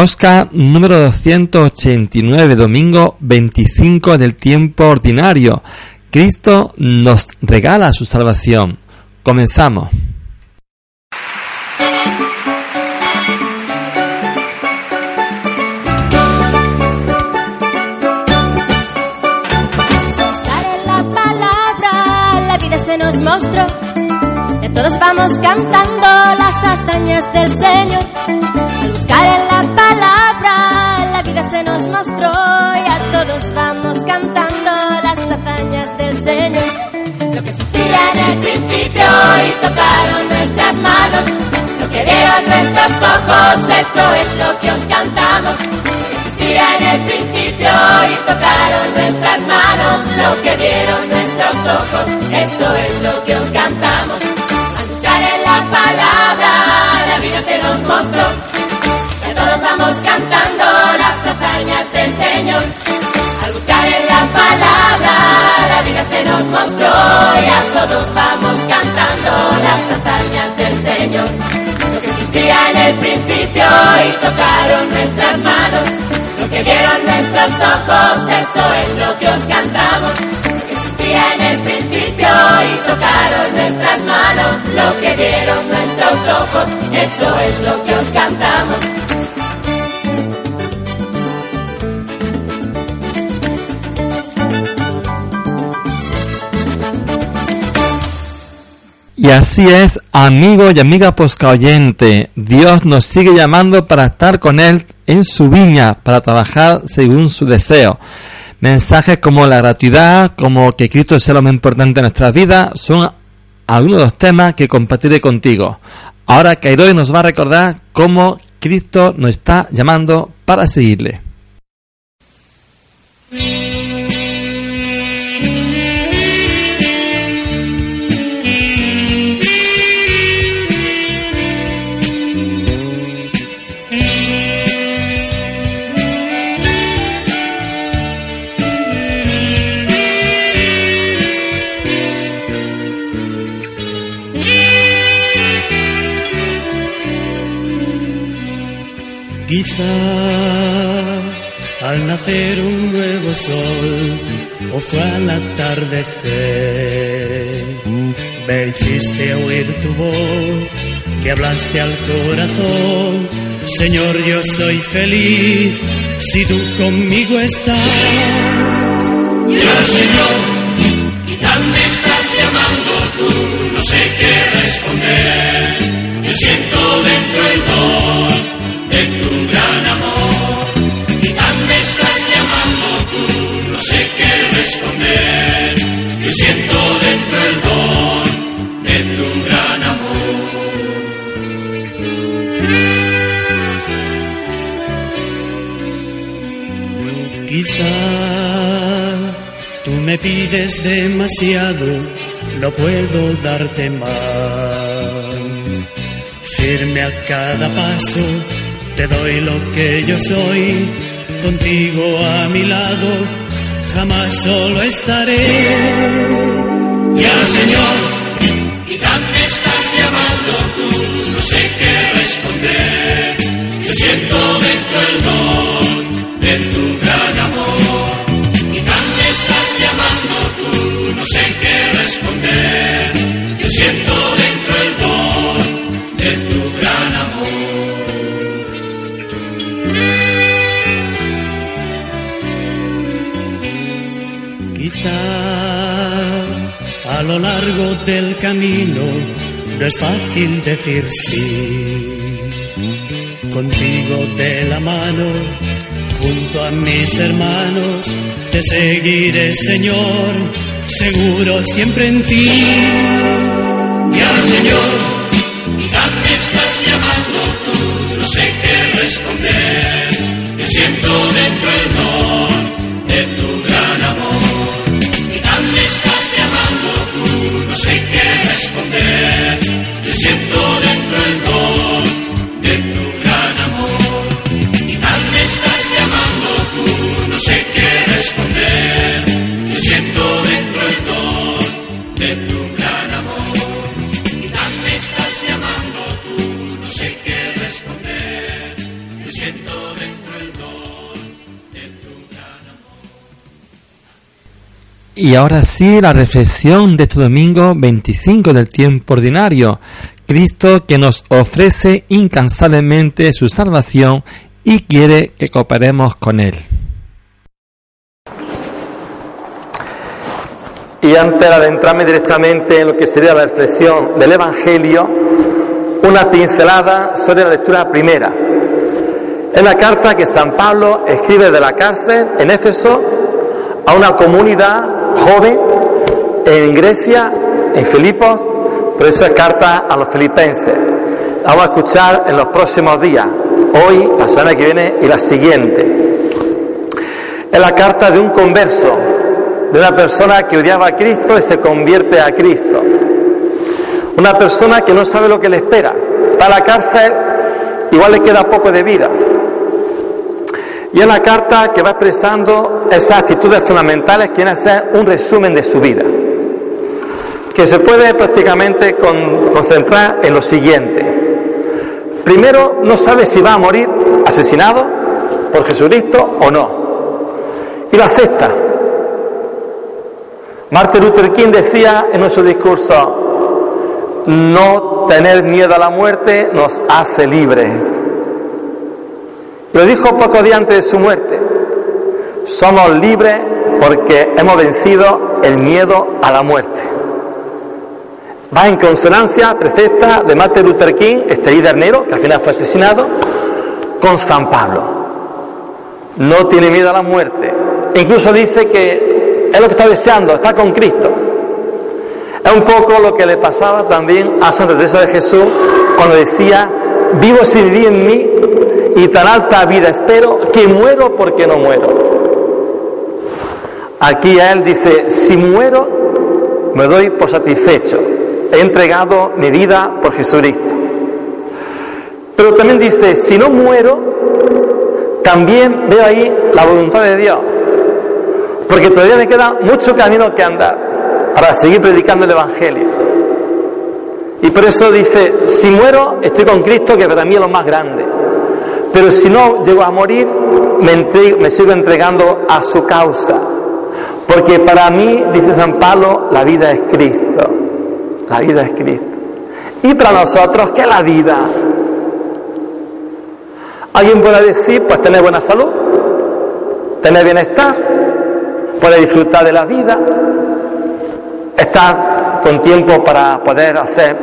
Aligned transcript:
Posca 0.00 0.48
número 0.50 0.98
289, 0.98 2.56
domingo 2.56 3.18
25 3.20 4.16
del 4.16 4.34
tiempo 4.34 4.84
ordinario. 4.84 5.62
Cristo 6.10 6.72
nos 6.78 7.28
regala 7.42 7.92
su 7.92 8.06
salvación. 8.06 8.78
Comenzamos. 9.22 9.90
mostró. 23.22 23.66
Todos 24.74 24.98
vamos 24.98 25.32
cantando 25.40 26.06
las 26.38 26.64
hazañas 26.64 27.32
del 27.34 27.48
Señor. 27.50 28.69
Palabra, 29.60 31.10
la 31.12 31.22
vida 31.22 31.50
se 31.50 31.62
nos 31.62 31.86
mostró. 31.88 32.32
Y 32.32 32.88
a 32.88 32.98
todos 33.12 33.54
vamos 33.54 33.98
cantando 34.06 34.70
las 35.02 35.18
hazañas 35.18 35.98
del 35.98 36.24
Señor. 36.24 36.62
Lo 37.34 37.42
que 37.42 37.50
existía 37.50 38.00
en 38.14 38.18
el 38.18 38.38
principio 38.38 39.04
y 39.46 39.50
tocaron 39.60 40.28
nuestras 40.30 40.76
manos. 40.76 41.24
Lo 41.78 41.90
que 41.90 42.02
vieron 42.04 42.44
nuestros 42.46 42.92
ojos, 43.02 43.68
eso 43.84 44.14
es 44.14 44.36
lo 44.36 44.60
que 44.60 44.70
os 44.72 44.80
cantamos. 44.88 45.56
Existía 45.60 46.76
en 46.78 46.86
el 46.86 47.00
principio 47.02 47.70
y 48.08 48.14
tocaron 48.26 48.94
nuestras 48.94 49.40
manos. 49.46 50.00
Lo 50.16 50.42
que 50.42 50.56
vieron 50.56 51.10
nuestros 51.10 51.56
ojos, 51.66 52.08
eso 52.32 52.74
es 52.76 53.02
lo 53.02 53.24
que 53.24 53.36
os 53.36 53.50
cantamos. 53.50 54.24
Al 54.78 54.86
buscar 54.88 55.22
en 55.22 55.42
la 55.42 55.58
palabra, 55.70 56.50
la 57.08 57.18
vida 57.18 57.42
se 57.42 57.58
nos 57.58 57.82
mostró. 57.82 58.59
Vamos 59.80 59.96
cantando 60.04 60.64
las 60.98 61.26
hazañas 61.26 61.92
del 61.94 62.14
Señor. 62.14 62.62
Al 63.44 63.52
buscar 63.54 63.86
en 63.86 64.06
la 64.08 64.22
palabra, 64.38 65.14
la 65.70 65.82
vida 65.82 66.04
se 66.04 66.22
nos 66.22 66.44
mostró. 66.44 66.92
Y 67.40 67.48
a 67.48 67.62
todos 67.72 68.12
vamos 68.12 68.58
cantando 68.68 69.32
las 69.64 69.82
hazañas 69.96 70.56
del 70.58 70.74
Señor. 70.84 71.28
Lo 71.94 72.00
que 72.02 72.10
existía 72.10 72.56
en 72.70 72.76
el 72.76 72.94
principio 72.96 73.64
y 74.04 74.12
tocaron 74.20 74.88
nuestras 74.90 75.38
manos. 75.38 75.88
Lo 76.38 76.50
que 76.50 76.62
vieron 76.62 77.06
nuestros 77.06 77.50
ojos, 77.72 78.30
eso 78.44 78.64
es 78.82 79.06
lo 79.06 79.18
que 79.18 79.28
os 79.28 79.44
cantamos. 79.48 80.20
Lo 80.20 80.66
que 80.66 80.72
existía 80.74 81.34
en 81.36 81.40
el 81.40 81.58
principio 81.60 82.28
y 82.28 82.86
tocaron 82.86 83.54
nuestras 83.54 84.00
manos. 84.04 84.52
Lo 84.74 85.00
que 85.00 85.16
vieron 85.16 85.68
nuestros 85.68 86.16
ojos, 86.36 86.68
eso 86.92 87.40
es 87.40 87.60
lo 87.60 87.84
que 87.84 87.94
os 87.94 88.06
cantamos. 88.10 88.99
Y 99.22 99.28
así 99.28 99.68
es, 99.68 100.00
amigo 100.12 100.70
y 100.70 100.80
amiga 100.80 101.14
posca 101.14 101.50
oyente, 101.50 102.30
Dios 102.36 102.86
nos 102.86 103.04
sigue 103.04 103.34
llamando 103.34 103.86
para 103.86 104.06
estar 104.06 104.40
con 104.40 104.58
Él 104.58 104.86
en 105.06 105.24
su 105.24 105.50
viña, 105.50 105.92
para 105.92 106.22
trabajar 106.22 106.84
según 106.86 107.28
su 107.28 107.44
deseo. 107.44 108.00
Mensajes 108.60 109.18
como 109.18 109.46
la 109.46 109.58
gratuidad, 109.58 110.32
como 110.36 110.72
que 110.72 110.88
Cristo 110.88 111.20
sea 111.20 111.34
lo 111.34 111.42
más 111.42 111.52
importante 111.52 112.00
en 112.00 112.04
nuestras 112.04 112.32
vidas, 112.32 112.80
son 112.80 113.10
algunos 113.66 113.98
de 113.98 114.04
los 114.04 114.16
temas 114.16 114.54
que 114.54 114.68
compartiré 114.68 115.20
contigo. 115.20 115.80
Ahora 116.24 116.56
Kairoy 116.56 116.94
nos 116.94 117.14
va 117.14 117.18
a 117.18 117.24
recordar 117.24 117.78
cómo 117.92 118.38
Cristo 118.58 119.14
nos 119.18 119.32
está 119.32 119.68
llamando 119.70 120.32
para 120.46 120.66
seguirle. 120.66 121.20
Quizá 149.50 149.82
al 151.82 152.06
nacer 152.06 152.60
un 152.60 152.92
nuevo 152.92 153.34
sol 153.34 154.20
o 154.72 154.78
fue 154.78 155.02
al 155.02 155.28
atardecer, 155.28 156.30
me 158.46 158.68
hiciste 158.68 159.34
oír 159.34 159.66
tu 159.82 159.92
voz 159.94 160.68
que 161.24 161.32
hablaste 161.32 161.80
al 161.80 161.98
corazón. 161.98 163.28
Señor, 163.76 164.24
yo 164.24 164.40
soy 164.56 164.76
feliz 164.76 165.80
si 166.18 166.44
tú 166.44 166.56
conmigo 166.78 167.40
estás. 167.40 167.76
Ya, 169.48 169.84
Señor, 169.84 170.38
quizá 171.26 171.58
me 171.58 171.84
estás 171.86 172.36
llamando 172.38 172.92
tú, 173.18 173.30
no 173.72 173.82
sé 173.82 173.98
qué 174.16 174.32
responder. 174.60 175.78
Yo 176.22 176.32
siento 176.34 177.02
dentro 177.02 177.46
el 177.52 177.66
don 177.66 178.29
Tú 199.84 199.90
me 199.92 200.16
pides 200.18 200.82
demasiado, 200.84 201.86
no 202.60 202.70
puedo 202.72 203.34
darte 203.42 203.88
más. 203.90 205.34
Firme 206.56 207.02
a 207.02 207.24
cada 207.24 207.74
paso, 207.74 208.20
te 208.96 209.06
doy 209.06 209.40
lo 209.40 209.72
que 209.72 210.04
yo 210.06 210.18
soy, 210.18 210.88
contigo 211.42 212.18
a 212.18 212.48
mi 212.48 212.64
lado, 212.64 213.26
jamás 213.94 214.34
solo 214.42 214.82
estaré. 214.82 215.36
Ya, 217.16 217.44
Señor, 217.46 217.96
quizá 218.86 219.18
me 219.18 219.44
estás 219.44 219.94
llamando 219.98 220.52
tú, 220.76 220.89
camino 248.40 249.04
no 249.78 249.86
es 249.86 249.98
fácil 249.98 250.62
decir 250.62 251.04
sí. 251.08 252.40
Contigo 253.52 254.26
de 254.36 254.64
la 254.64 254.80
mano, 254.80 255.26
junto 256.20 256.62
a 256.62 256.70
mis 256.70 257.14
hermanos, 257.16 258.06
te 258.50 258.60
seguiré, 258.62 259.52
Señor, 259.52 260.34
seguro 260.86 261.62
siempre 261.64 262.08
en 262.08 262.22
ti. 262.22 262.46
Ya, 264.14 264.38
Señor, 264.38 265.19
Y 305.22 305.34
ahora 305.34 305.60
sí, 305.60 306.00
la 306.00 306.14
reflexión 306.14 306.96
de 306.96 307.02
este 307.02 307.20
domingo 307.20 307.74
25 307.76 308.54
del 308.54 308.70
tiempo 308.70 309.12
ordinario. 309.12 309.78
Cristo 310.26 310.86
que 310.86 310.96
nos 310.96 311.26
ofrece 311.28 312.04
incansablemente 312.08 313.30
su 313.34 313.50
salvación 313.50 314.24
y 314.64 314.84
quiere 314.84 315.32
que 315.38 315.48
cooperemos 315.48 316.14
con 316.14 316.40
Él. 316.40 316.54
Y 321.02 321.14
antes 321.14 321.38
de 321.38 321.54
adentrarme 321.54 322.06
directamente 322.06 322.80
en 322.80 322.86
lo 322.86 322.96
que 322.96 323.06
sería 323.06 323.34
la 323.34 323.42
reflexión 323.42 324.18
del 324.18 324.32
Evangelio, 324.32 325.06
una 326.02 326.30
pincelada 326.30 327.14
sobre 327.14 327.44
la 327.44 327.50
lectura 327.50 327.90
primera. 327.90 328.32
Es 329.52 329.62
la 329.62 329.74
carta 329.74 330.16
que 330.16 330.26
San 330.26 330.52
Pablo 330.52 331.04
escribe 331.06 331.50
de 331.50 331.60
la 331.60 331.74
cárcel 331.74 332.26
en 332.38 332.50
Éfeso 332.50 333.02
a 333.86 333.92
una 333.92 334.16
comunidad 334.16 334.99
joven 335.16 335.60
en 336.46 336.74
Grecia, 336.74 337.32
en 337.74 337.86
Filipos, 337.86 338.40
por 338.98 339.06
eso 339.06 339.24
es 339.24 339.32
carta 339.32 339.86
a 339.88 339.96
los 339.96 340.08
filipenses. 340.08 340.74
La 341.42 341.54
vamos 341.54 341.62
a 341.62 341.68
escuchar 341.68 342.24
en 342.28 342.36
los 342.36 342.48
próximos 342.48 343.00
días, 343.00 343.26
hoy, 343.86 344.10
la 344.18 344.28
semana 344.28 344.54
que 344.54 344.64
viene 344.64 344.94
y 345.00 345.06
la 345.06 345.18
siguiente. 345.18 346.00
Es 347.50 347.58
la 347.58 347.74
carta 347.74 348.10
de 348.10 348.18
un 348.18 348.30
converso, 348.30 348.96
de 349.72 349.78
una 349.78 349.94
persona 349.94 350.42
que 350.42 350.58
odiaba 350.58 350.88
a 350.88 350.96
Cristo 350.96 351.38
y 351.38 351.42
se 351.42 351.58
convierte 351.58 352.20
a 352.20 352.32
Cristo. 352.34 352.82
Una 354.16 354.34
persona 354.34 354.82
que 354.82 354.92
no 354.92 355.06
sabe 355.06 355.28
lo 355.28 355.40
que 355.40 355.48
le 355.48 355.56
espera. 355.56 355.94
Está 356.32 356.44
en 356.46 356.50
la 356.50 356.60
cárcel, 356.60 357.12
igual 357.90 358.12
le 358.12 358.20
queda 358.20 358.44
poco 358.44 358.70
de 358.70 358.82
vida. 358.82 359.08
Y 360.92 361.00
es 361.00 361.06
la 361.06 361.20
carta 361.20 361.70
que 361.72 361.82
va 361.82 361.90
expresando 361.90 362.86
esas 362.90 363.20
actitudes 363.20 363.62
fundamentales 363.62 364.30
que 364.30 364.56
ser 364.56 364.90
un 364.94 365.06
resumen 365.06 365.54
de 365.54 365.62
su 365.62 365.80
vida. 365.80 366.02
Que 367.54 367.66
se 367.66 367.78
puede 367.78 368.14
prácticamente 368.14 368.94
con- 368.96 369.48
concentrar 369.52 370.18
en 370.22 370.34
lo 370.34 370.42
siguiente. 370.42 371.04
Primero, 372.24 372.80
no 372.82 372.96
sabe 372.96 373.24
si 373.26 373.40
va 373.40 373.54
a 373.54 373.58
morir 373.58 373.88
asesinado 374.26 374.84
por 375.52 375.64
Jesucristo 375.64 376.36
o 376.40 376.50
no. 376.50 376.80
Y 377.92 377.96
lo 377.96 378.04
acepta. 378.04 378.48
Martin 380.70 381.04
Luther 381.04 381.32
King 381.32 381.48
decía 381.52 382.06
en 382.12 382.20
nuestro 382.20 382.42
discurso, 382.42 384.22
no 384.26 385.06
tener 385.08 385.42
miedo 385.42 385.74
a 385.74 385.78
la 385.78 385.90
muerte 385.90 386.50
nos 386.52 386.80
hace 386.88 387.26
libres. 387.26 387.86
Lo 389.72 389.86
dijo 389.86 390.16
poco 390.16 390.42
días 390.42 390.58
antes 390.58 390.76
de 390.76 390.82
su 390.82 390.98
muerte. 390.98 391.38
Somos 392.44 392.90
libres 392.98 393.36
porque 393.80 394.32
hemos 394.36 394.56
vencido 394.56 395.40
el 395.42 395.58
miedo 395.58 396.18
a 396.20 396.32
la 396.32 396.42
muerte. 396.42 396.82
Va 398.56 398.66
en 398.66 398.76
consonancia 398.76 399.56
perfecta 399.56 400.24
de 400.26 400.34
Martin 400.34 400.66
Luther 400.66 400.94
King, 400.96 401.18
este 401.28 401.52
líder 401.52 401.76
negro, 401.76 402.04
que 402.04 402.14
al 402.14 402.20
final 402.20 402.40
fue 402.40 402.50
asesinado, 402.50 403.06
con 404.00 404.18
San 404.18 404.50
Pablo. 404.50 404.82
No 406.16 406.46
tiene 406.48 406.68
miedo 406.70 406.90
a 406.90 406.94
la 406.94 407.02
muerte. 407.02 407.52
Incluso 407.94 408.32
dice 408.32 408.66
que 408.66 409.50
es 409.52 409.60
lo 409.60 409.66
que 409.66 409.72
está 409.72 409.88
deseando, 409.88 410.34
está 410.34 410.52
con 410.52 410.72
Cristo. 410.72 411.10
Es 412.44 412.52
un 412.52 412.62
poco 412.62 412.98
lo 413.00 413.14
que 413.14 413.24
le 413.24 413.36
pasaba 413.36 413.86
también 413.86 414.38
a 414.42 414.52
Santa 414.52 414.76
Teresa 414.76 415.02
de 415.02 415.08
Jesús 415.08 415.44
cuando 415.96 416.16
decía, 416.16 416.68
vivo 417.20 417.44
si 417.44 417.62
viví 417.62 417.86
en 417.86 418.06
mí 418.06 418.30
y 419.02 419.08
tan 419.08 419.26
alta 419.26 419.64
vida 419.64 419.88
espero 419.88 420.40
que 420.52 420.68
muero 420.68 421.16
porque 421.16 421.46
no 421.46 421.56
muero. 421.56 422.10
Aquí 423.98 424.38
a 424.38 424.52
él 424.52 424.62
dice, 424.62 425.08
si 425.08 425.36
muero, 425.36 426.72
me 426.74 426.84
doy 426.84 427.10
por 427.10 427.30
satisfecho. 427.30 427.98
He 428.52 428.60
entregado 428.60 429.32
mi 429.36 429.50
vida 429.50 429.94
por 430.02 430.12
Jesucristo. 430.12 430.70
Pero 432.36 432.54
también 432.54 432.78
dice, 432.78 433.16
si 433.16 433.38
no 433.38 433.48
muero, 433.48 433.98
también 435.22 435.88
veo 435.88 436.04
ahí 436.04 436.50
la 436.52 436.64
voluntad 436.64 437.02
de 437.02 437.16
Dios. 437.16 437.38
Porque 438.68 438.90
todavía 438.90 439.16
me 439.16 439.26
queda 439.26 439.56
mucho 439.62 439.94
camino 439.96 440.34
que 440.34 440.42
andar 440.42 441.32
para 441.34 441.54
seguir 441.54 441.80
predicando 441.80 442.26
el 442.26 442.32
Evangelio. 442.32 442.86
Y 444.42 444.50
por 444.50 444.64
eso 444.64 444.90
dice, 444.90 445.46
si 445.46 445.70
muero, 445.70 446.18
estoy 446.22 446.44
con 446.44 446.62
Cristo, 446.62 446.96
que 446.96 447.08
para 447.08 447.24
mí 447.24 447.34
es 447.34 447.40
lo 447.40 447.48
más 447.48 447.64
grande. 447.64 447.99
Pero 448.92 449.12
si 449.12 449.28
no 449.28 449.62
llego 449.62 449.82
a 449.82 449.90
morir, 449.90 450.26
me, 450.80 451.50
sigo 451.50 451.72
entregando 451.72 452.42
a 452.48 452.62
su 452.62 452.84
causa. 452.84 453.38
Porque 454.26 454.58
para 454.60 454.90
mí, 454.90 455.24
dice 455.32 455.54
San 455.54 455.78
Pablo, 455.78 456.28
la 456.30 456.44
vida 456.44 456.72
es 456.72 456.82
Cristo. 456.90 457.50
La 458.28 458.40
vida 458.40 458.62
es 458.62 458.70
Cristo. 458.72 459.06
Y 459.82 459.94
para 459.94 460.12
nosotros, 460.12 460.70
¿qué 460.72 460.82
es 460.82 460.86
la 460.86 461.02
vida? 461.02 461.36
Alguien 463.92 464.20
puede 464.20 464.46
decir, 464.46 464.86
pues 464.86 465.00
tener 465.02 465.20
buena 465.22 465.40
salud, 465.40 465.68
tener 467.02 467.24
bienestar, 467.24 467.74
poder 468.80 469.00
disfrutar 469.00 469.44
de 469.44 469.52
la 469.52 469.64
vida, 469.64 469.98
estar 471.56 472.40
con 472.42 472.62
tiempo 472.62 473.02
para 473.02 473.42
poder 473.42 473.76
hacer 473.78 474.16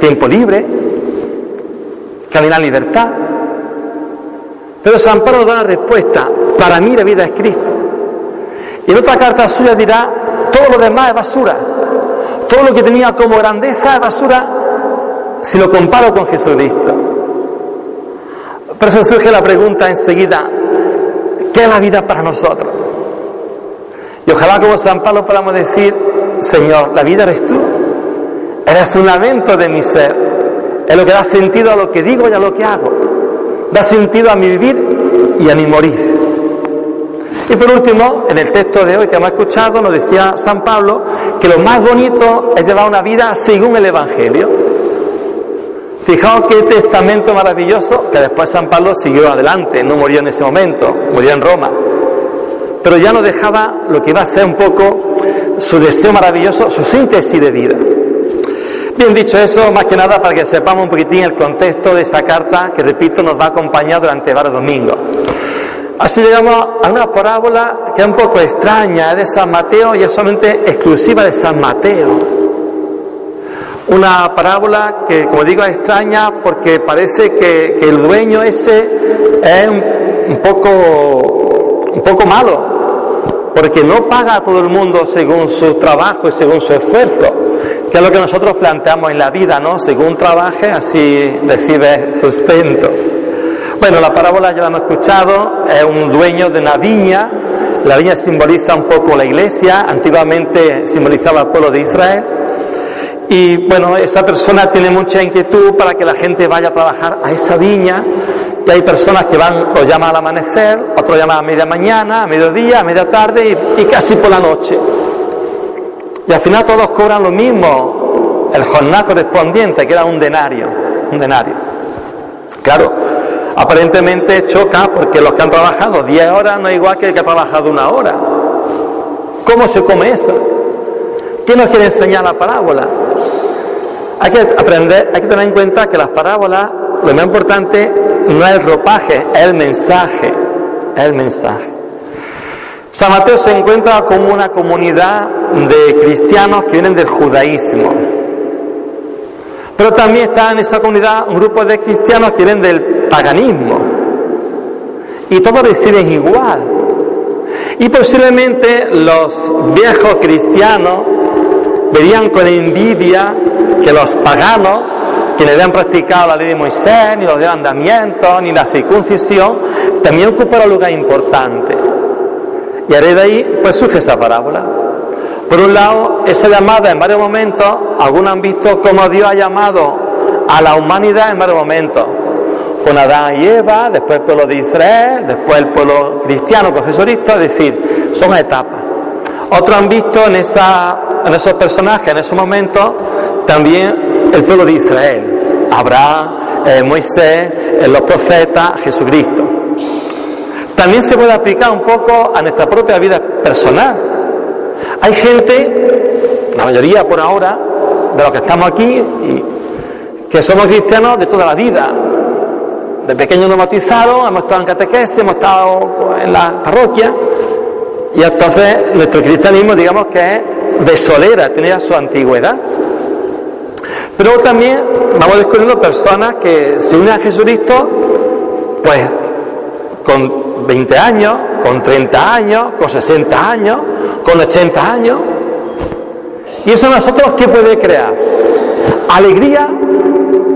tiempo 0.00 0.26
libre, 0.26 0.64
caminar 2.30 2.58
en 2.60 2.64
libertad. 2.64 3.08
Pero 4.88 4.98
San 4.98 5.20
Pablo 5.20 5.44
da 5.44 5.56
la 5.56 5.64
respuesta, 5.64 6.30
para 6.58 6.80
mí 6.80 6.96
la 6.96 7.04
vida 7.04 7.24
es 7.24 7.32
Cristo. 7.32 7.70
Y 8.86 8.90
en 8.90 8.96
otra 8.96 9.18
carta 9.18 9.46
suya 9.46 9.74
dirá, 9.74 10.48
todo 10.50 10.70
lo 10.70 10.78
demás 10.78 11.08
es 11.08 11.14
basura, 11.14 11.56
todo 12.48 12.62
lo 12.62 12.72
que 12.72 12.82
tenía 12.82 13.14
como 13.14 13.36
grandeza 13.36 13.96
es 13.96 14.00
basura 14.00 14.48
si 15.42 15.58
lo 15.58 15.70
comparo 15.70 16.14
con 16.14 16.26
Jesucristo. 16.28 16.94
Por 18.78 18.88
eso 18.88 19.04
surge 19.04 19.30
la 19.30 19.42
pregunta 19.42 19.90
enseguida, 19.90 20.48
¿qué 21.52 21.64
es 21.64 21.68
la 21.68 21.80
vida 21.80 22.06
para 22.06 22.22
nosotros? 22.22 22.72
Y 24.24 24.30
ojalá 24.30 24.58
como 24.58 24.78
San 24.78 25.02
Pablo 25.02 25.22
podamos 25.22 25.52
decir, 25.52 25.94
Señor, 26.40 26.92
la 26.94 27.02
vida 27.02 27.24
eres 27.24 27.46
tú, 27.46 27.60
eres 28.64 28.84
el 28.84 28.88
fundamento 28.88 29.54
de 29.54 29.68
mi 29.68 29.82
ser, 29.82 30.16
es 30.88 30.96
lo 30.96 31.04
que 31.04 31.12
da 31.12 31.24
sentido 31.24 31.72
a 31.72 31.76
lo 31.76 31.90
que 31.90 32.02
digo 32.02 32.26
y 32.26 32.32
a 32.32 32.38
lo 32.38 32.54
que 32.54 32.64
hago, 32.64 32.97
da 33.72 33.82
sentido 33.82 34.30
a 34.30 34.36
mi 34.36 34.48
vivir 34.48 35.36
y 35.40 35.50
a 35.50 35.54
mi 35.54 35.66
morir. 35.66 36.18
Y 37.50 37.56
por 37.56 37.70
último, 37.72 38.26
en 38.28 38.38
el 38.38 38.50
texto 38.52 38.84
de 38.84 38.96
hoy 38.96 39.06
que 39.06 39.16
hemos 39.16 39.30
escuchado, 39.30 39.80
nos 39.80 39.92
decía 39.92 40.34
San 40.36 40.62
Pablo 40.62 41.02
que 41.40 41.48
lo 41.48 41.58
más 41.58 41.82
bonito 41.82 42.52
es 42.56 42.66
llevar 42.66 42.86
una 42.86 43.00
vida 43.00 43.34
según 43.34 43.76
el 43.76 43.86
Evangelio. 43.86 44.48
Fijaos 46.04 46.46
qué 46.46 46.62
testamento 46.62 47.32
maravilloso 47.34 48.10
que 48.10 48.18
después 48.18 48.50
San 48.50 48.68
Pablo 48.68 48.94
siguió 48.94 49.30
adelante, 49.30 49.82
no 49.82 49.96
murió 49.96 50.20
en 50.20 50.28
ese 50.28 50.44
momento, 50.44 50.94
murió 51.12 51.32
en 51.32 51.40
Roma. 51.40 51.70
Pero 52.82 52.96
ya 52.96 53.12
nos 53.12 53.22
dejaba 53.22 53.82
lo 53.88 54.00
que 54.02 54.10
iba 54.10 54.22
a 54.22 54.26
ser 54.26 54.44
un 54.44 54.54
poco 54.54 55.16
su 55.58 55.78
deseo 55.80 56.12
maravilloso, 56.12 56.70
su 56.70 56.82
síntesis 56.84 57.40
de 57.40 57.50
vida. 57.50 57.76
Bien 58.98 59.14
dicho 59.14 59.38
eso, 59.38 59.70
más 59.70 59.84
que 59.84 59.96
nada 59.96 60.20
para 60.20 60.34
que 60.34 60.44
sepamos 60.44 60.82
un 60.82 60.90
poquitín 60.90 61.22
el 61.22 61.34
contexto 61.34 61.94
de 61.94 62.02
esa 62.02 62.22
carta 62.22 62.72
que, 62.74 62.82
repito, 62.82 63.22
nos 63.22 63.38
va 63.38 63.44
a 63.44 63.48
acompañar 63.48 64.00
durante 64.00 64.34
varios 64.34 64.54
domingos. 64.54 64.96
Así 66.00 66.20
llegamos 66.20 66.66
a 66.82 66.90
una 66.90 67.06
parábola 67.12 67.92
que 67.94 68.02
es 68.02 68.08
un 68.08 68.14
poco 68.14 68.40
extraña, 68.40 69.12
es 69.12 69.16
de 69.18 69.26
San 69.28 69.52
Mateo 69.52 69.94
y 69.94 70.02
es 70.02 70.12
solamente 70.12 70.50
exclusiva 70.66 71.22
de 71.22 71.32
San 71.32 71.60
Mateo. 71.60 72.08
Una 73.86 74.34
parábola 74.34 75.04
que, 75.06 75.28
como 75.28 75.44
digo, 75.44 75.62
es 75.62 75.76
extraña 75.76 76.42
porque 76.42 76.80
parece 76.80 77.36
que, 77.36 77.78
el 77.80 78.02
dueño 78.02 78.42
ese 78.42 78.98
es 79.44 79.68
un 79.68 80.38
poco, 80.42 81.84
un 81.92 82.02
poco 82.02 82.26
malo, 82.26 83.52
porque 83.54 83.84
no 83.84 84.08
paga 84.08 84.34
a 84.34 84.40
todo 84.42 84.58
el 84.58 84.68
mundo 84.68 85.06
según 85.06 85.48
su 85.48 85.74
trabajo 85.74 86.26
y 86.26 86.32
según 86.32 86.60
su 86.60 86.72
esfuerzo, 86.72 87.37
es 87.98 88.04
lo 88.04 88.12
que 88.12 88.20
nosotros 88.20 88.54
planteamos 88.54 89.10
en 89.10 89.18
la 89.18 89.30
vida, 89.30 89.58
¿no? 89.58 89.78
Según 89.78 90.16
trabaje, 90.16 90.70
así 90.70 91.36
recibe 91.44 92.14
sustento. 92.14 92.88
Bueno, 93.80 94.00
la 94.00 94.14
parábola 94.14 94.52
ya 94.52 94.60
la 94.60 94.66
hemos 94.68 94.82
escuchado, 94.82 95.64
es 95.68 95.82
un 95.82 96.12
dueño 96.12 96.48
de 96.48 96.60
una 96.60 96.76
viña, 96.76 97.28
la 97.84 97.96
viña 97.96 98.14
simboliza 98.14 98.74
un 98.76 98.84
poco 98.84 99.16
la 99.16 99.24
iglesia, 99.24 99.80
antiguamente 99.88 100.86
simbolizaba 100.86 101.40
al 101.40 101.48
pueblo 101.48 101.70
de 101.72 101.80
Israel, 101.80 102.24
y 103.28 103.68
bueno, 103.68 103.96
esa 103.96 104.24
persona 104.24 104.70
tiene 104.70 104.90
mucha 104.90 105.20
inquietud 105.20 105.74
para 105.74 105.94
que 105.94 106.04
la 106.04 106.14
gente 106.14 106.46
vaya 106.46 106.68
a 106.68 106.72
trabajar 106.72 107.18
a 107.22 107.32
esa 107.32 107.56
viña, 107.56 108.04
y 108.64 108.70
hay 108.70 108.82
personas 108.82 109.24
que 109.26 109.36
van, 109.36 109.74
lo 109.74 109.82
llaman 109.82 110.10
al 110.10 110.16
amanecer, 110.16 110.78
otros 110.92 111.10
lo 111.10 111.16
llaman 111.16 111.38
a 111.38 111.42
media 111.42 111.66
mañana, 111.66 112.22
a 112.22 112.26
mediodía, 112.28 112.80
a 112.80 112.84
media 112.84 113.08
tarde 113.10 113.56
y 113.76 113.84
casi 113.86 114.14
por 114.16 114.30
la 114.30 114.38
noche. 114.38 114.78
Y 116.28 116.32
al 116.32 116.40
final 116.40 116.64
todos 116.66 116.90
cobran 116.90 117.22
lo 117.22 117.30
mismo, 117.30 118.50
el 118.52 118.62
jornal 118.62 119.04
correspondiente, 119.06 119.86
que 119.86 119.94
era 119.94 120.04
un 120.04 120.18
denario, 120.18 120.68
un 121.10 121.18
denario. 121.18 121.54
Claro, 122.62 122.92
aparentemente 123.56 124.44
choca 124.44 124.90
porque 124.94 125.22
los 125.22 125.32
que 125.32 125.40
han 125.40 125.48
trabajado 125.50 126.02
10 126.02 126.30
horas 126.32 126.60
no 126.60 126.68
es 126.68 126.76
igual 126.76 126.98
que 126.98 127.06
el 127.06 127.14
que 127.14 127.20
ha 127.20 127.24
trabajado 127.24 127.70
una 127.70 127.88
hora. 127.88 128.14
¿Cómo 129.46 129.66
se 129.66 129.82
come 129.82 130.10
eso? 130.10 130.34
¿Qué 131.46 131.56
nos 131.56 131.68
quiere 131.68 131.86
enseñar 131.86 132.22
la 132.22 132.34
parábola? 132.34 132.86
Hay 134.20 134.30
que 134.30 134.40
aprender, 134.40 135.10
hay 135.14 135.22
que 135.22 135.28
tener 135.28 135.46
en 135.46 135.52
cuenta 135.54 135.86
que 135.88 135.96
las 135.96 136.08
parábolas, 136.08 136.68
lo 137.04 137.14
más 137.14 137.24
importante 137.24 137.90
no 138.28 138.44
es 138.44 138.52
el 138.52 138.62
ropaje, 138.64 139.26
es 139.34 139.42
el 139.44 139.54
mensaje, 139.54 140.30
es 140.94 141.04
el 141.04 141.14
mensaje. 141.14 141.72
San 142.92 143.12
Mateo 143.12 143.38
se 143.38 143.56
encuentra 143.56 144.04
como 144.04 144.34
una 144.34 144.50
comunidad 144.50 145.37
de 145.54 145.94
cristianos 146.00 146.64
que 146.64 146.72
vienen 146.72 146.94
del 146.94 147.06
judaísmo. 147.06 147.92
Pero 149.76 149.92
también 149.92 150.30
está 150.30 150.52
en 150.52 150.58
esa 150.58 150.80
comunidad 150.80 151.28
un 151.28 151.36
grupo 151.36 151.64
de 151.64 151.78
cristianos 151.78 152.32
que 152.32 152.44
vienen 152.44 152.60
del 152.60 152.82
paganismo. 153.08 153.78
Y 155.30 155.40
todos 155.40 155.62
reciben 155.62 156.10
igual. 156.10 156.62
Y 157.78 157.88
posiblemente 157.88 158.88
los 158.90 159.34
viejos 159.74 160.16
cristianos 160.20 161.02
verían 161.92 162.30
con 162.30 162.46
envidia 162.46 163.34
que 163.84 163.92
los 163.92 164.16
paganos, 164.16 164.84
quienes 165.36 165.54
habían 165.54 165.70
practicado 165.70 166.28
la 166.28 166.36
ley 166.36 166.48
de 166.48 166.56
Moisés, 166.56 167.16
ni 167.16 167.24
los 167.24 167.38
de 167.38 167.46
mandamientos, 167.46 168.42
ni 168.42 168.52
la 168.52 168.64
circuncisión, 168.64 169.58
también 170.02 170.30
ocuparon 170.30 170.66
un 170.66 170.74
lugar 170.74 170.90
importante. 170.90 171.76
Y 172.88 172.94
a 172.94 173.00
de 173.00 173.20
ahí, 173.20 173.58
pues 173.62 173.76
surge 173.76 173.98
esa 173.98 174.18
parábola. 174.18 174.77
Por 175.48 175.60
un 175.60 175.72
lado, 175.72 176.24
esa 176.26 176.48
llamada 176.48 176.90
en 176.90 176.98
varios 176.98 177.18
momentos, 177.18 177.66
algunos 177.98 178.32
han 178.32 178.42
visto 178.42 178.80
cómo 178.82 179.08
Dios 179.08 179.28
ha 179.28 179.34
llamado 179.34 179.98
a 180.48 180.60
la 180.60 180.74
humanidad 180.76 181.30
en 181.30 181.38
varios 181.38 181.56
momentos. 181.58 182.04
Con 182.84 182.96
Adán 182.96 183.42
y 183.42 183.46
Eva, 183.46 183.90
después 183.90 184.18
el 184.18 184.24
pueblo 184.24 184.46
de 184.46 184.56
Israel, 184.56 185.24
después 185.26 185.58
el 185.58 185.68
pueblo 185.68 186.22
cristiano 186.24 186.72
con 186.72 186.84
Jesucristo, 186.84 187.32
es 187.32 187.38
decir, 187.38 188.12
son 188.14 188.34
etapas. 188.34 188.80
Otros 189.50 189.76
han 189.76 189.88
visto 189.88 190.26
en, 190.26 190.36
esa, 190.36 190.98
en 191.24 191.34
esos 191.34 191.54
personajes, 191.54 192.08
en 192.08 192.18
esos 192.18 192.38
momentos, 192.38 192.92
también 193.46 194.30
el 194.32 194.44
pueblo 194.44 194.64
de 194.66 194.72
Israel. 194.72 195.68
Abraham, 195.70 196.38
eh, 196.66 196.82
Moisés, 196.82 197.50
eh, 197.80 197.88
los 197.88 198.02
profetas, 198.02 198.80
Jesucristo. 198.82 199.42
También 200.76 201.02
se 201.02 201.16
puede 201.16 201.32
aplicar 201.32 201.70
un 201.70 201.82
poco 201.82 202.32
a 202.34 202.42
nuestra 202.42 202.66
propia 202.66 202.98
vida 202.98 203.20
personal. 203.42 204.07
Hay 205.00 205.12
gente, 205.14 206.52
la 206.56 206.64
mayoría 206.64 207.06
por 207.06 207.20
ahora, 207.20 207.58
de 208.16 208.22
los 208.22 208.32
que 208.32 208.38
estamos 208.38 208.66
aquí, 208.68 209.02
que 210.30 210.42
somos 210.42 210.66
cristianos 210.66 211.18
de 211.18 211.26
toda 211.26 211.46
la 211.46 211.54
vida. 211.54 211.90
De 213.06 213.16
pequeños 213.16 213.48
nos 213.48 213.56
bautizados, 213.56 214.28
hemos 214.28 214.42
estado 214.42 214.60
en 214.60 214.66
catequesis, 214.66 215.18
hemos 215.18 215.34
estado 215.36 216.16
en 216.20 216.32
la 216.32 216.62
parroquia, 216.62 217.12
y 218.14 218.22
entonces 218.22 218.76
nuestro 218.94 219.22
cristianismo, 219.22 219.74
digamos 219.74 220.08
que 220.08 220.36
es 220.36 220.42
de 220.84 220.96
solera, 220.96 221.48
tiene 221.52 221.78
su 221.80 221.94
antigüedad. 221.94 222.56
Pero 224.16 224.40
también 224.40 224.84
vamos 225.18 225.36
descubriendo 225.36 225.80
personas 225.80 226.36
que 226.36 226.80
se 226.80 226.96
unen 226.96 227.14
a 227.14 227.18
Jesucristo, 227.18 227.88
pues 228.82 229.10
con 230.04 230.66
20 230.66 230.98
años, 230.98 231.36
con 231.62 231.82
30 231.82 232.34
años, 232.34 232.72
con 232.78 232.88
60 232.88 233.50
años, 233.50 233.78
con 234.24 234.40
80 234.40 234.92
años. 234.92 235.18
¿Y 236.64 236.72
eso 236.72 236.88
nosotros 236.88 237.32
qué 237.36 237.48
puede 237.48 237.78
crear? 237.78 238.14
¿Alegría 239.08 239.68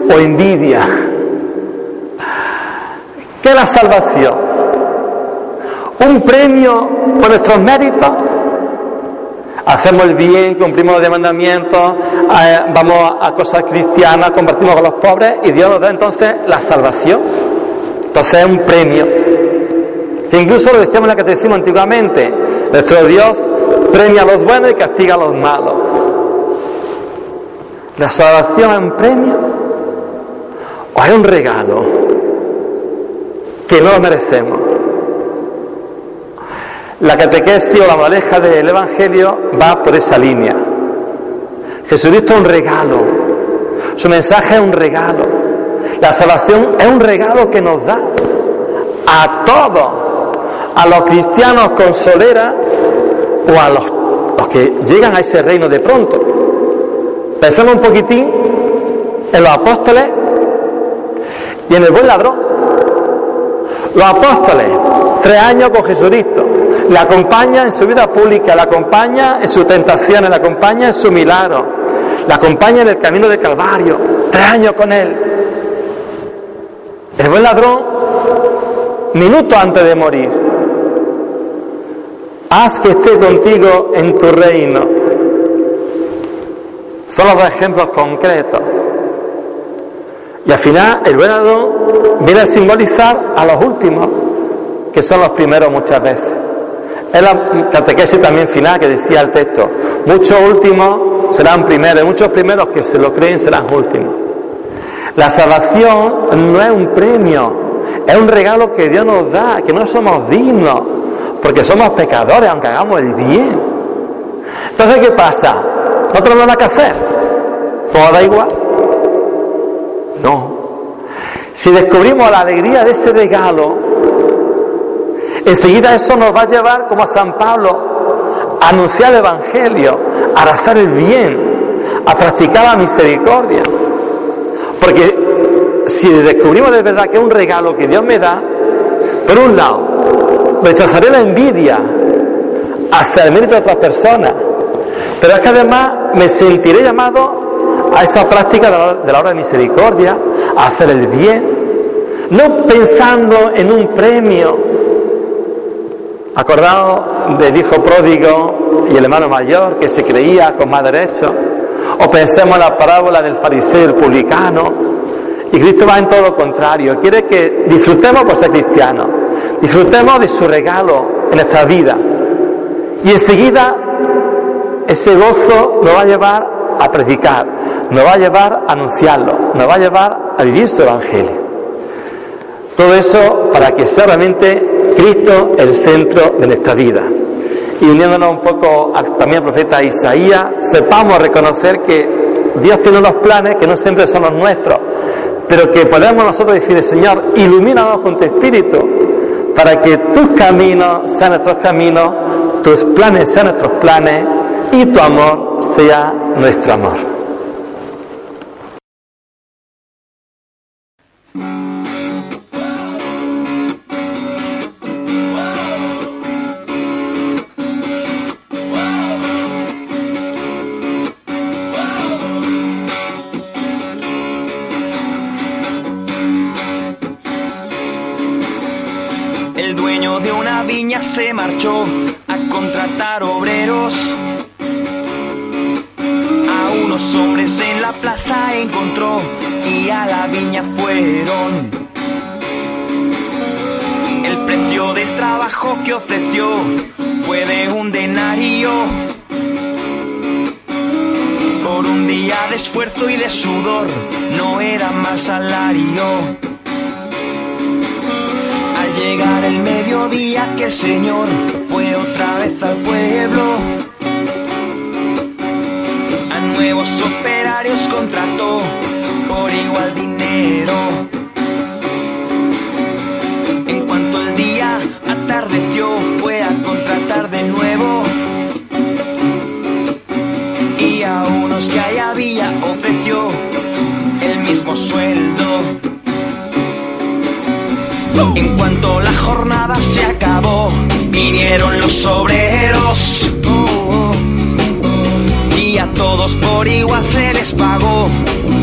o 0.09 0.19
envidia? 0.19 0.81
¿Qué 3.43 3.55
la 3.55 3.67
salvación? 3.67 4.35
¿Un 6.07 6.21
premio 6.23 6.89
por 7.21 7.29
nuestros 7.29 7.59
méritos? 7.59 8.11
Hacemos 9.65 10.05
el 10.05 10.15
bien, 10.15 10.55
cumplimos 10.55 11.01
los 11.01 11.09
mandamientos, 11.09 11.95
eh, 12.43 12.59
vamos 12.75 13.15
a 13.21 13.33
cosas 13.33 13.63
cristianas, 13.63 14.33
compartimos 14.33 14.75
con 14.75 14.85
los 14.85 14.95
pobres 14.95 15.35
y 15.45 15.53
Dios 15.53 15.71
nos 15.71 15.81
da 15.81 15.91
entonces 15.91 16.35
la 16.47 16.61
salvación. 16.61 17.21
Entonces 18.05 18.41
es 18.41 18.45
un 18.45 18.59
premio 18.59 19.22
incluso 20.41 20.73
lo 20.73 20.81
decíamos 20.81 21.03
en 21.03 21.09
la 21.09 21.17
catecismo 21.17 21.55
antiguamente, 21.55 22.33
nuestro 22.73 23.05
Dios 23.05 23.37
premia 23.93 24.23
a 24.23 24.25
los 24.25 24.43
buenos 24.45 24.71
y 24.71 24.75
castiga 24.75 25.15
a 25.15 25.19
los 25.19 25.35
malos. 25.35 25.75
¿La 27.99 28.11
salvación 28.11 28.71
es 28.71 28.79
un 28.79 28.91
premio 28.93 29.35
o 30.95 31.05
es 31.05 31.15
un 31.15 31.25
regalo 31.25 31.85
que 33.69 33.81
no 33.83 33.93
lo 33.93 34.01
merecemos? 34.01 34.59
La 37.01 37.17
catequesis 37.17 37.81
o 37.81 37.87
la 37.87 37.97
maleja 37.97 38.41
del 38.41 38.69
Evangelio 38.69 39.37
va 39.61 39.83
por 39.83 39.95
esa 39.95 40.17
línea. 40.17 40.57
Jesucristo 41.89 42.33
es 42.33 42.39
un 42.39 42.45
regalo, 42.47 42.97
su 43.97 44.09
mensaje 44.09 44.55
es 44.55 44.61
un 44.61 44.73
regalo, 44.73 45.27
la 46.01 46.13
salvación 46.13 46.77
es 46.79 46.87
un 46.87 47.01
regalo 47.01 47.51
que 47.51 47.61
nos 47.61 47.85
da 47.85 48.01
a 49.07 49.45
todos 49.45 50.02
a 50.75 50.87
los 50.87 51.05
cristianos 51.05 51.73
con 51.73 51.95
solera 51.95 52.55
o 53.47 53.61
a 53.61 53.69
los, 53.71 53.93
los 54.39 54.49
que 54.49 54.73
llegan 54.87 55.17
a 55.17 55.21
ese 55.21 55.43
reino 55.43 55.69
de 55.69 55.81
pronto. 55.81 56.21
Pensemos 57.41 57.75
un 57.75 57.81
poquitín 57.81 58.31
en 59.33 59.43
los 59.43 59.53
apóstoles 59.53 60.05
y 61.69 61.75
en 61.75 61.83
el 61.83 61.91
buen 61.91 62.07
ladrón. 62.07 62.37
Los 63.95 64.05
apóstoles, 64.05 64.67
tres 65.23 65.39
años 65.39 65.71
con 65.71 65.85
Jesucristo, 65.85 66.45
le 66.89 66.99
acompaña 66.99 67.65
en 67.65 67.73
su 67.73 67.87
vida 67.87 68.07
pública, 68.07 68.55
le 68.55 68.63
acompaña 68.63 69.39
en 69.43 69.49
sus 69.49 69.67
tentaciones, 69.67 70.31
le 70.31 70.37
acompaña 70.37 70.89
en 70.89 70.95
su 70.95 71.11
milagro, 71.11 71.65
le 72.27 72.35
acompaña 72.35 72.83
en 72.83 72.89
el 72.89 72.99
camino 72.99 73.29
de 73.29 73.39
Calvario, 73.39 73.99
tres 74.31 74.47
años 74.47 74.73
con 74.73 74.93
él. 74.93 75.17
El 77.19 77.29
buen 77.29 77.43
ladrón, 77.43 77.81
minutos 79.15 79.59
antes 79.59 79.85
de 79.85 79.95
morir, 79.95 80.31
haz 82.53 82.79
que 82.81 82.91
esté 82.91 83.19
contigo 83.19 83.93
en 83.95 84.19
tu 84.19 84.31
reino. 84.31 84.81
Son 87.07 87.27
los 87.27 87.35
dos 87.35 87.45
ejemplos 87.49 87.89
concretos. 87.91 88.61
Y 90.45 90.53
al 90.53 90.59
final 90.59 91.01
el 91.07 91.17
venado 91.17 92.19
viene 92.21 92.43
a 92.43 92.47
simbolizar 92.47 93.35
a 93.37 93.47
los 93.47 93.65
últimos, 93.65 94.07
que 94.93 95.03
son 95.03 95.21
los 95.21 95.31
primeros 95.31 95.71
muchas 95.71 96.03
veces. 96.03 96.33
Es 97.13 97.23
la 97.23 97.71
catequesis 97.71 98.21
también 98.21 98.49
final 98.49 98.79
que 98.79 98.89
decía 98.89 99.23
el 99.23 99.31
texto, 99.31 99.69
muchos 100.07 100.39
últimos 100.41 101.37
serán 101.37 101.65
primeros, 101.65 102.05
muchos 102.05 102.29
primeros 102.29 102.69
que 102.69 102.83
se 102.83 102.99
lo 102.99 103.13
creen 103.15 103.39
serán 103.39 103.73
últimos. 103.73 104.15
La 105.17 105.31
salvación 105.31 106.53
no 106.53 106.61
es 106.61 106.71
un 106.71 106.89
premio, 106.89 107.53
es 108.07 108.17
un 108.17 108.29
regalo 108.29 108.73
que 108.73 108.89
Dios 108.89 109.07
nos 109.07 109.31
da, 109.31 109.63
que 109.65 109.73
no 109.73 109.87
somos 109.87 110.29
dignos 110.29 111.02
porque 111.43 111.65
somos 111.65 111.91
pecadores, 111.91 112.49
aunque 112.49 112.69
hagamos 112.69 112.99
el 113.01 113.15
bien. 113.15 113.61
Entonces, 114.71 114.99
¿qué 114.99 115.13
pasa? 115.13 115.57
¿No 116.15 116.23
tenemos 116.23 116.47
nada 116.47 116.57
que 116.57 116.65
hacer? 116.65 116.95
¿Todo 117.93 118.13
da 118.13 118.23
igual? 118.23 118.49
No. 120.23 120.53
Si 121.53 121.71
descubrimos 121.71 122.31
la 122.31 122.41
alegría 122.41 122.85
de 122.85 122.93
ese 122.93 123.13
regalo, 123.13 123.77
enseguida 125.45 125.95
eso 125.95 126.17
nos 126.17 126.35
va 126.35 126.43
a 126.43 126.47
llevar, 126.47 126.87
como 126.89 127.03
a 127.03 127.07
San 127.07 127.37
Pablo, 127.37 128.59
a 128.61 128.69
anunciar 128.69 129.13
el 129.13 129.19
Evangelio, 129.19 129.99
a 130.37 130.43
hacer 130.45 130.79
el 130.79 130.93
bien, 130.93 132.03
a 132.07 132.15
practicar 132.15 132.65
la 132.65 132.77
misericordia. 132.77 133.63
Porque 134.81 135.85
si 135.87 136.09
descubrimos 136.09 136.71
de 136.71 136.83
verdad 136.83 137.07
que 137.07 137.17
es 137.17 137.23
un 137.23 137.31
regalo 137.31 137.77
que 137.77 137.89
Dios 137.89 138.03
me 138.03 138.19
da, 138.19 138.41
por 139.27 139.39
un 139.39 139.57
lado, 139.57 139.92
rechazaré 140.63 141.11
la 141.11 141.21
envidia 141.21 141.79
hacia 142.91 143.25
el 143.25 143.33
mérito 143.33 143.55
de 143.55 143.61
otras 143.61 143.77
personas, 143.77 144.33
pero 145.21 145.35
es 145.35 145.41
que 145.41 145.49
además 145.49 145.93
me 146.15 146.29
sentiré 146.29 146.83
llamado 146.83 147.91
a 147.95 148.05
esa 148.05 148.29
práctica 148.29 148.71
de 149.05 149.13
la, 149.13 149.21
obra 149.21 149.31
de 149.31 149.37
misericordia, 149.37 150.17
a 150.57 150.67
hacer 150.67 150.91
el 150.91 151.07
bien, 151.07 151.45
no 152.31 152.67
pensando 152.67 153.53
en 153.55 153.73
un 153.73 153.89
premio. 153.89 154.73
Acordado 156.35 157.37
del 157.39 157.59
hijo 157.59 157.83
pródigo 157.83 158.87
y 158.91 158.97
el 158.97 159.05
hermano 159.05 159.29
mayor 159.29 159.77
que 159.77 159.89
se 159.89 160.03
creía 160.03 160.55
con 160.55 160.71
más 160.71 160.83
derecho, 160.83 161.33
o 161.99 162.11
pensemos 162.11 162.55
en 162.55 162.61
la 162.61 162.77
parábola 162.77 163.21
del 163.21 163.37
fariseo 163.37 163.85
el 163.91 163.95
publicano, 163.95 164.65
y 165.53 165.61
Cristo 165.61 165.87
va 165.87 165.99
en 165.99 166.09
todo 166.09 166.23
lo 166.23 166.35
contrario, 166.35 166.99
quiere 166.99 167.25
que 167.25 167.65
disfrutemos 167.69 168.25
por 168.25 168.35
ser 168.35 168.51
cristianos, 168.51 169.07
Disfrutemos 169.63 170.19
de 170.19 170.29
su 170.29 170.49
regalo 170.49 171.07
en 171.31 171.37
nuestra 171.37 171.65
vida. 171.65 171.97
Y 173.05 173.11
enseguida 173.11 173.77
ese 174.89 175.15
gozo 175.15 175.81
nos 175.85 175.95
va 175.95 176.01
a 176.01 176.05
llevar 176.05 176.49
a 176.81 176.91
predicar, 176.91 177.47
nos 177.89 178.05
va 178.05 178.15
a 178.15 178.19
llevar 178.19 178.65
a 178.67 178.73
anunciarlo, 178.73 179.53
nos 179.55 179.69
va 179.69 179.75
a 179.75 179.79
llevar 179.79 180.35
a 180.37 180.43
vivir 180.43 180.69
su 180.69 180.83
evangelio. 180.83 181.43
Todo 182.77 182.93
eso 182.93 183.51
para 183.53 183.73
que 183.73 183.87
sea 183.87 184.07
realmente 184.07 184.95
Cristo 184.97 185.53
el 185.57 185.77
centro 185.77 186.35
de 186.41 186.47
nuestra 186.49 186.75
vida. 186.75 187.05
Y 187.81 187.85
uniéndonos 187.85 188.33
un 188.33 188.41
poco 188.41 188.93
también 189.17 189.39
al 189.39 189.45
profeta 189.45 189.81
Isaías, 189.81 190.47
sepamos 190.59 191.19
reconocer 191.21 191.83
que 191.83 192.33
Dios 192.61 192.81
tiene 192.81 192.99
unos 192.99 193.15
planes 193.17 193.57
que 193.57 193.69
no 193.69 193.77
siempre 193.77 194.09
son 194.09 194.23
los 194.23 194.33
nuestros, 194.33 194.79
pero 195.47 195.71
que 195.71 195.87
podemos 195.87 196.25
nosotros 196.25 196.55
decirle, 196.55 196.83
Señor, 196.83 197.23
ilumínanos 197.37 198.01
con 198.01 198.17
tu 198.17 198.25
espíritu 198.25 198.79
para 199.55 199.81
que 199.81 199.97
tus 199.99 200.31
caminos 200.31 201.11
sean 201.11 201.31
nuestros 201.31 201.57
caminos, 201.59 202.11
tus 202.63 202.85
planes 202.85 203.33
sean 203.33 203.47
nuestros 203.47 203.73
planes 203.81 204.25
y 204.73 204.87
tu 204.87 205.01
amor 205.01 205.59
sea 205.63 206.13
nuestro 206.37 206.75
amor. 206.75 207.22
se 231.03 231.33
marchó 231.35 231.85
a 232.29 232.37
contratar 232.49 233.23
obreros. 233.23 233.95
A 236.49 236.71
unos 236.71 237.15
hombres 237.15 237.61
en 237.61 237.83
la 237.83 237.93
plaza 237.93 238.57
encontró 238.57 239.21
y 239.69 239.91
a 239.91 240.07
la 240.07 240.27
viña 240.29 240.63
fueron. 240.77 241.71
El 244.25 244.39
precio 244.45 244.95
del 244.95 245.15
trabajo 245.17 245.77
que 245.85 245.95
ofreció 245.95 246.57
fue 247.27 247.45
de 247.45 247.69
un 247.73 247.91
denario. 247.91 248.71
Por 251.65 251.87
un 251.87 252.07
día 252.07 252.47
de 252.49 252.57
esfuerzo 252.57 253.11
y 253.11 253.17
de 253.17 253.29
sudor 253.29 253.89
no 254.37 254.61
era 254.61 254.91
mal 254.91 255.19
salario 255.19 256.52
llegar 258.95 259.45
el 259.45 259.59
mediodía 259.59 260.55
que 260.57 260.65
el 260.65 260.73
Señor 260.73 261.27
fue 261.69 261.95
otra 261.95 262.39
vez 262.39 262.63
al 262.63 262.77
pueblo. 262.77 263.43
A 266.31 266.41
nuevos 266.41 267.03
operarios 267.03 267.83
contrató 267.89 268.61
por 269.29 269.53
igual 269.53 269.95
dinero. 269.95 270.75
En 273.67 273.87
cuanto 273.87 274.23
el 274.23 274.37
día 274.37 274.81
atardeció, 275.09 275.89
fue 276.19 276.43
a 276.43 276.51
contratar 276.63 277.31
de 277.31 277.43
nuevo. 277.45 278.03
Y 280.79 281.03
a 281.03 281.23
unos 281.23 281.69
que 281.69 281.81
ahí 281.81 281.99
había 281.99 282.53
ofreció 282.63 283.29
el 284.21 284.39
mismo 284.41 284.75
sueldo. 284.77 285.92
En 288.35 288.57
cuanto 288.57 289.01
la 289.01 289.13
jornada 289.13 289.75
se 289.83 290.05
acabó, 290.05 290.71
vinieron 291.11 291.81
los 291.81 292.07
obreros. 292.07 293.31
Y 295.59 295.77
a 295.77 295.93
todos 295.93 296.37
por 296.37 296.67
igual 296.69 297.05
se 297.05 297.35
les 297.35 297.53
pagó, 297.53 298.09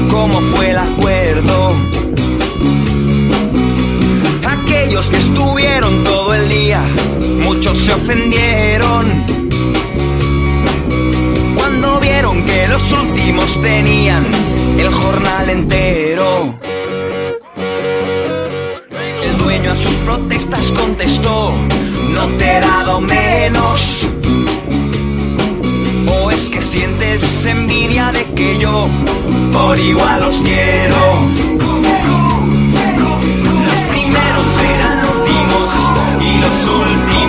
como 0.09 0.41
fue 0.41 0.71
el 0.71 0.77
acuerdo. 0.77 1.73
Aquellos 4.47 5.09
que 5.09 5.17
estuvieron 5.17 6.03
todo 6.03 6.33
el 6.33 6.47
día, 6.49 6.81
muchos 7.43 7.77
se 7.77 7.93
ofendieron. 7.93 9.25
Cuando 11.55 11.99
vieron 11.99 12.43
que 12.45 12.67
los 12.67 12.91
últimos 12.93 13.61
tenían 13.61 14.25
el 14.77 14.91
jornal 14.91 15.49
entero 15.49 16.68
dueño 19.49 19.71
a 19.71 19.75
sus 19.75 19.95
protestas 20.05 20.71
contestó, 20.73 21.51
no 22.13 22.27
te 22.37 22.57
he 22.57 22.59
dado 22.59 23.01
menos. 23.01 24.07
O 26.07 26.29
es 26.29 26.51
que 26.51 26.61
sientes 26.61 27.47
envidia 27.47 28.11
de 28.11 28.25
que 28.35 28.59
yo 28.59 28.87
por 29.51 29.79
igual 29.79 30.21
os 30.21 30.39
quiero. 30.43 31.01
Los 33.67 33.79
primeros 33.89 34.45
serán 34.59 34.99
últimos 35.15 35.69
y 36.21 36.41
los 36.43 36.67
últimos. 36.67 37.28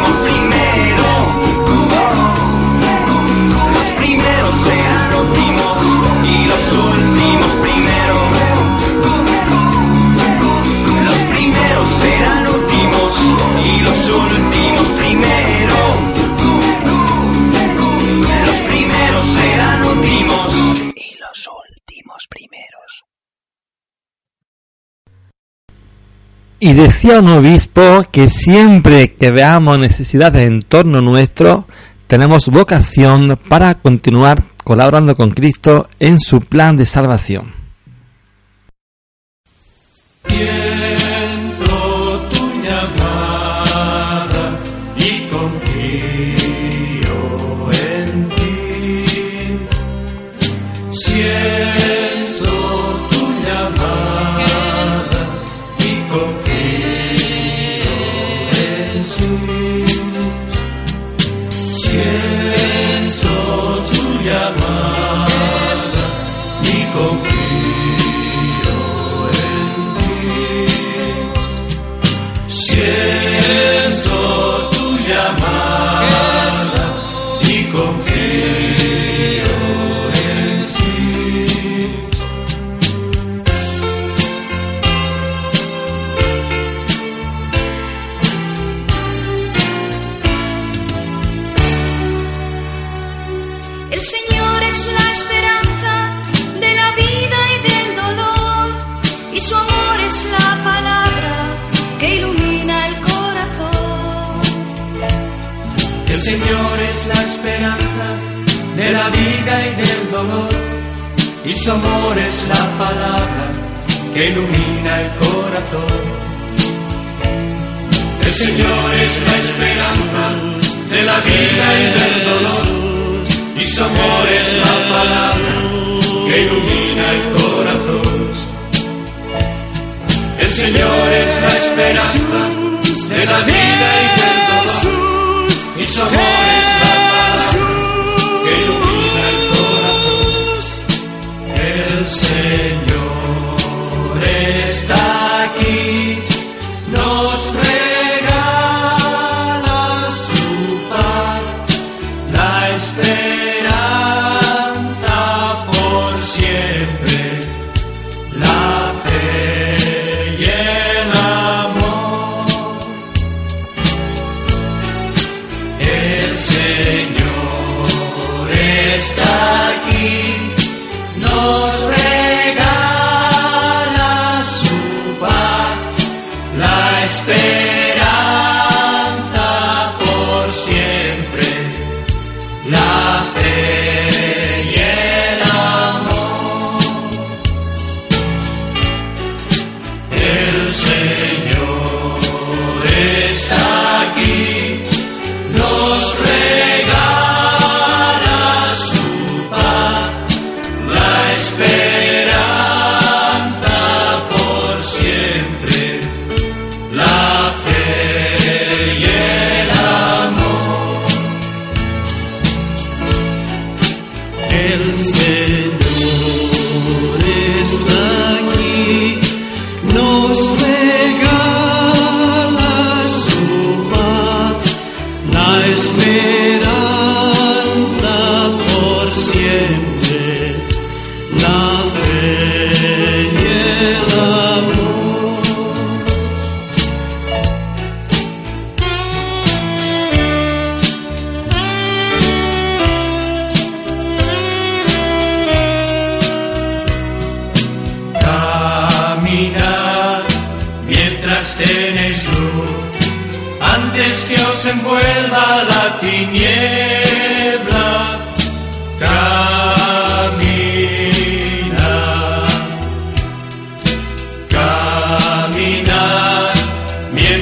Y 26.62 26.74
decía 26.74 27.20
un 27.20 27.28
obispo 27.28 28.04
que 28.12 28.28
siempre 28.28 29.08
que 29.08 29.30
veamos 29.30 29.78
necesidades 29.78 30.46
en 30.46 30.60
torno 30.60 31.00
nuestro, 31.00 31.66
tenemos 32.06 32.48
vocación 32.48 33.38
para 33.48 33.76
continuar 33.76 34.44
colaborando 34.62 35.16
con 35.16 35.30
Cristo 35.30 35.88
en 35.98 36.20
su 36.20 36.42
plan 36.42 36.76
de 36.76 36.84
salvación. 36.84 37.54
Señor 118.40 118.94
es 118.94 119.22
la 119.22 119.37
esperanza 119.37 120.24
de 120.88 121.03
la 121.03 121.20
vida 121.20 121.66
y 121.79 121.85
del 121.98 122.24
dolor, 122.24 123.24
y 123.55 123.64
su 123.66 123.85
amor 123.85 124.29
es 124.33 124.48
la 124.64 124.76
palabra 124.88 125.55
que 126.26 126.40
ilumina 126.40 127.05
el 127.16 127.22
corazón. 127.37 128.31
El 130.38 130.48
Señor 130.48 131.12
es 131.12 131.42
la 131.42 131.55
esperanza 131.64 132.40
de 133.14 133.26
la 133.26 133.40
vida 133.40 133.88
y 134.00 134.09
del 134.20 134.38
dolor, 134.48 135.50
y 135.79 135.85
su 135.85 136.00
amor 136.00 136.49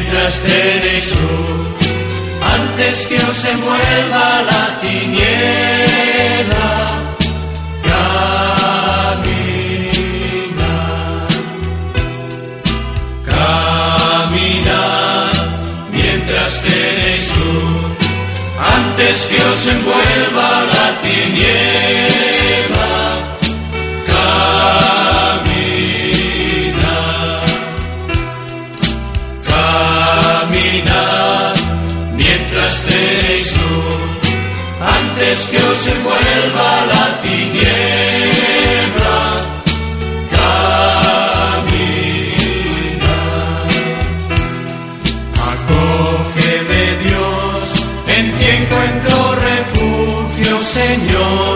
mientras 0.08 0.40
tenéis 0.40 1.10
luz, 1.20 1.76
antes 2.40 3.06
que 3.06 3.16
os 3.16 3.44
envuelva 3.44 4.42
la 4.42 4.80
tiniebla. 4.80 6.68
Caminad, 7.82 8.18
caminad 14.06 15.34
mientras 15.92 16.62
tenéis 16.62 17.26
luz, 17.36 17.98
antes 18.76 19.16
que 19.26 19.36
os 19.36 19.66
envuelva 19.66 20.48
la 20.72 20.86
tiniebla. 21.02 22.17
Antes 35.18 35.48
que 35.48 35.56
os 35.56 35.86
envuelva 35.86 36.86
la 36.92 37.20
tiniebla. 37.22 39.18
Caminad. 40.30 41.58
Acógeme 45.50 46.84
Dios, 47.04 47.58
en 48.16 48.24
ti 48.38 48.46
encuentro 48.58 49.16
refugio, 49.50 50.52
Señor, 50.60 51.54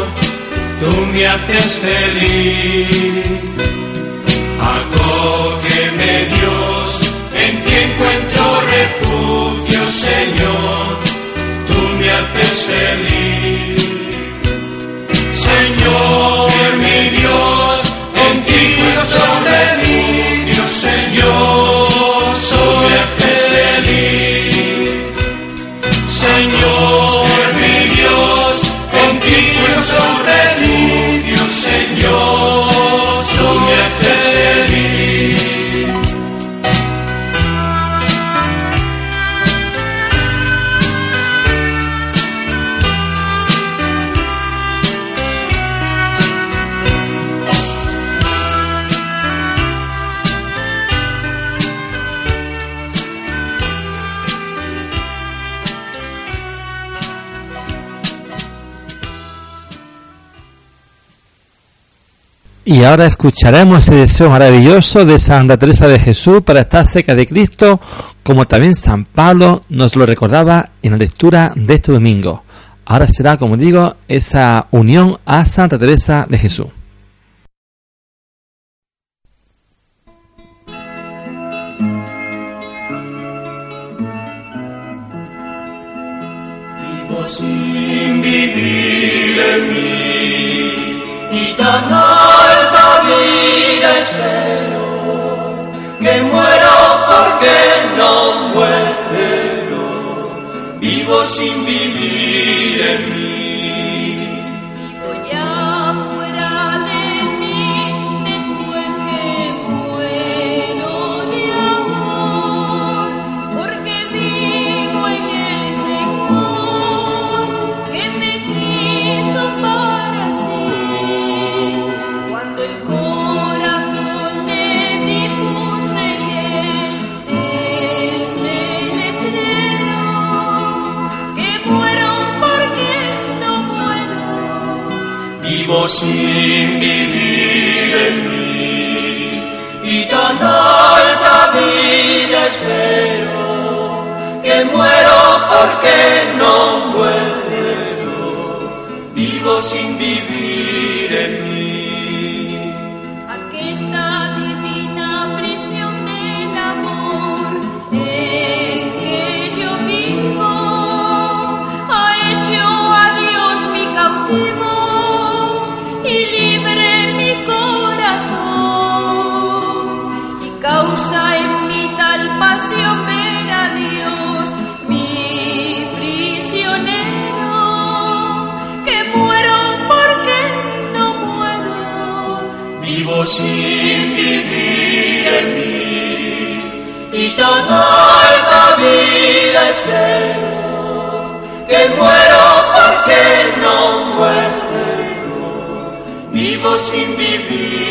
tú 0.81 0.93
me 1.13 1.23
haces 1.27 1.67
feliz. 1.87 3.27
Acógeme 4.77 6.13
Dios, 6.37 6.89
en 7.45 7.53
ti 7.65 7.75
encuentro 7.87 8.45
refugio, 8.77 9.81
Señor, 9.91 10.89
tú 11.69 11.79
me 11.99 12.07
haces 12.11 12.55
feliz. 12.65 13.22
Y 62.83 62.85
ahora 62.85 63.07
escucharemos 63.07 63.85
ese 63.85 63.95
deseo 63.95 64.29
maravilloso 64.29 65.05
de 65.05 65.17
Santa 65.21 65.57
Teresa 65.57 65.87
de 65.87 66.01
Jesús 66.01 66.43
para 66.43 66.63
estar 66.63 66.85
cerca 66.85 67.15
de 67.15 67.29
Cristo, 67.29 67.81
como 68.25 68.45
también 68.45 68.75
San 68.75 69.05
Pablo 69.05 69.61
nos 69.69 69.95
lo 69.95 70.05
recordaba 70.05 70.71
en 70.83 70.91
la 70.91 70.99
lectura 70.99 71.53
de 71.55 71.75
este 71.75 71.93
domingo. 71.93 72.43
Ahora 72.85 73.07
será, 73.07 73.37
como 73.37 73.57
digo, 73.57 73.95
esa 74.09 74.67
unión 74.73 75.17
a 75.25 75.45
Santa 75.45 75.79
Teresa 75.79 76.27
de 76.29 76.39
Jesús. 76.39 76.67
Sin 101.25 101.65
vivir 101.65 102.81
en 102.81 103.11
mí. 103.11 103.32
Vivo 136.05 136.32
sin 197.49 197.82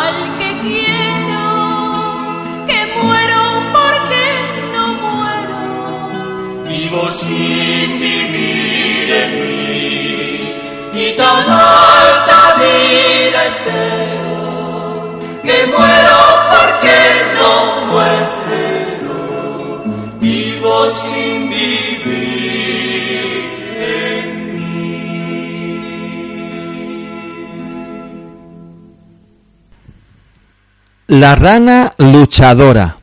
al 0.00 0.16
que 0.38 0.50
quiero, 0.66 1.46
que 2.68 2.78
muero 3.00 3.42
porque 3.74 4.24
no 4.74 4.84
muero. 5.04 5.58
vivo 6.68 7.02
sin 7.10 7.86
vivir 8.06 9.06
en 9.22 9.30
mí 9.40 11.02
y 11.04 11.06
tan 11.16 11.38
La 31.14 31.36
rana 31.36 31.94
luchadora. 31.98 32.96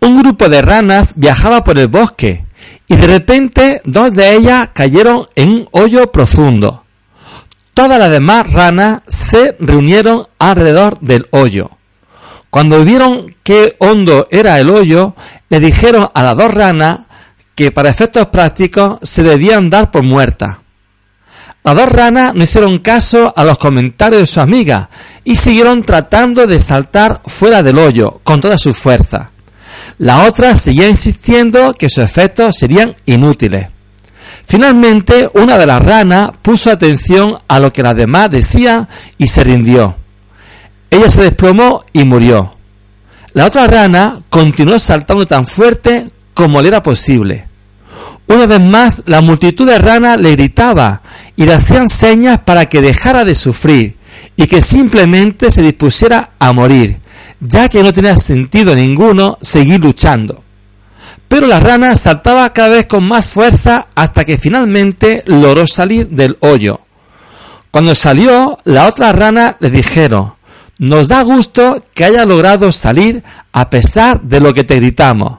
Un 0.00 0.20
grupo 0.20 0.50
de 0.50 0.60
ranas 0.60 1.14
viajaba 1.16 1.64
por 1.64 1.78
el 1.78 1.88
bosque 1.88 2.44
y 2.86 2.96
de 2.96 3.06
repente 3.06 3.80
dos 3.84 4.12
de 4.12 4.34
ellas 4.34 4.68
cayeron 4.74 5.24
en 5.34 5.48
un 5.48 5.68
hoyo 5.70 6.12
profundo. 6.12 6.84
Todas 7.72 7.98
las 7.98 8.10
demás 8.10 8.52
ranas 8.52 9.00
se 9.08 9.56
reunieron 9.58 10.26
alrededor 10.38 11.00
del 11.00 11.28
hoyo. 11.30 11.70
Cuando 12.50 12.84
vieron 12.84 13.36
qué 13.42 13.72
hondo 13.78 14.28
era 14.30 14.60
el 14.60 14.68
hoyo, 14.68 15.14
le 15.48 15.60
dijeron 15.60 16.10
a 16.12 16.22
las 16.22 16.36
dos 16.36 16.52
ranas 16.52 17.00
que 17.54 17.70
para 17.70 17.88
efectos 17.88 18.26
prácticos 18.26 18.98
se 19.00 19.22
debían 19.22 19.70
dar 19.70 19.90
por 19.90 20.02
muertas. 20.02 20.58
Las 21.64 21.76
dos 21.76 21.88
ranas 21.88 22.34
no 22.34 22.42
hicieron 22.42 22.78
caso 22.80 23.32
a 23.36 23.44
los 23.44 23.56
comentarios 23.56 24.22
de 24.22 24.26
su 24.26 24.40
amiga 24.40 24.90
y 25.22 25.36
siguieron 25.36 25.84
tratando 25.84 26.46
de 26.46 26.60
saltar 26.60 27.20
fuera 27.26 27.62
del 27.62 27.78
hoyo 27.78 28.20
con 28.24 28.40
toda 28.40 28.58
su 28.58 28.74
fuerza. 28.74 29.30
La 29.98 30.26
otra 30.26 30.56
seguía 30.56 30.88
insistiendo 30.88 31.72
que 31.74 31.88
sus 31.88 32.02
efectos 32.04 32.56
serían 32.58 32.96
inútiles. 33.06 33.68
Finalmente, 34.44 35.30
una 35.34 35.56
de 35.56 35.66
las 35.66 35.80
ranas 35.80 36.32
puso 36.42 36.70
atención 36.70 37.38
a 37.46 37.60
lo 37.60 37.72
que 37.72 37.84
las 37.84 37.94
demás 37.94 38.30
decían 38.30 38.88
y 39.16 39.28
se 39.28 39.44
rindió. 39.44 39.94
Ella 40.90 41.10
se 41.10 41.22
desplomó 41.22 41.80
y 41.92 42.04
murió. 42.04 42.56
La 43.34 43.46
otra 43.46 43.68
rana 43.68 44.18
continuó 44.28 44.78
saltando 44.80 45.26
tan 45.26 45.46
fuerte 45.46 46.06
como 46.34 46.60
le 46.60 46.68
era 46.68 46.82
posible. 46.82 47.51
Una 48.28 48.46
vez 48.46 48.60
más, 48.60 49.02
la 49.06 49.20
multitud 49.20 49.66
de 49.66 49.78
ranas 49.78 50.18
le 50.18 50.32
gritaba 50.32 51.02
y 51.36 51.44
le 51.44 51.54
hacían 51.54 51.88
señas 51.88 52.38
para 52.38 52.66
que 52.66 52.80
dejara 52.80 53.24
de 53.24 53.34
sufrir 53.34 53.96
y 54.36 54.46
que 54.46 54.60
simplemente 54.60 55.50
se 55.50 55.62
dispusiera 55.62 56.30
a 56.38 56.52
morir, 56.52 56.98
ya 57.40 57.68
que 57.68 57.82
no 57.82 57.92
tenía 57.92 58.16
sentido 58.16 58.74
ninguno 58.74 59.38
seguir 59.40 59.80
luchando. 59.80 60.42
Pero 61.28 61.46
la 61.46 61.60
rana 61.60 61.96
saltaba 61.96 62.52
cada 62.52 62.68
vez 62.68 62.86
con 62.86 63.04
más 63.04 63.28
fuerza 63.28 63.86
hasta 63.94 64.24
que 64.24 64.38
finalmente 64.38 65.22
logró 65.26 65.66
salir 65.66 66.08
del 66.08 66.36
hoyo. 66.40 66.80
Cuando 67.70 67.94
salió, 67.94 68.58
la 68.64 68.86
otra 68.86 69.12
rana 69.12 69.56
le 69.58 69.70
dijeron, 69.70 70.34
nos 70.78 71.08
da 71.08 71.22
gusto 71.22 71.84
que 71.94 72.04
haya 72.04 72.26
logrado 72.26 72.70
salir 72.70 73.22
a 73.52 73.70
pesar 73.70 74.20
de 74.20 74.40
lo 74.40 74.52
que 74.52 74.64
te 74.64 74.76
gritamos. 74.76 75.38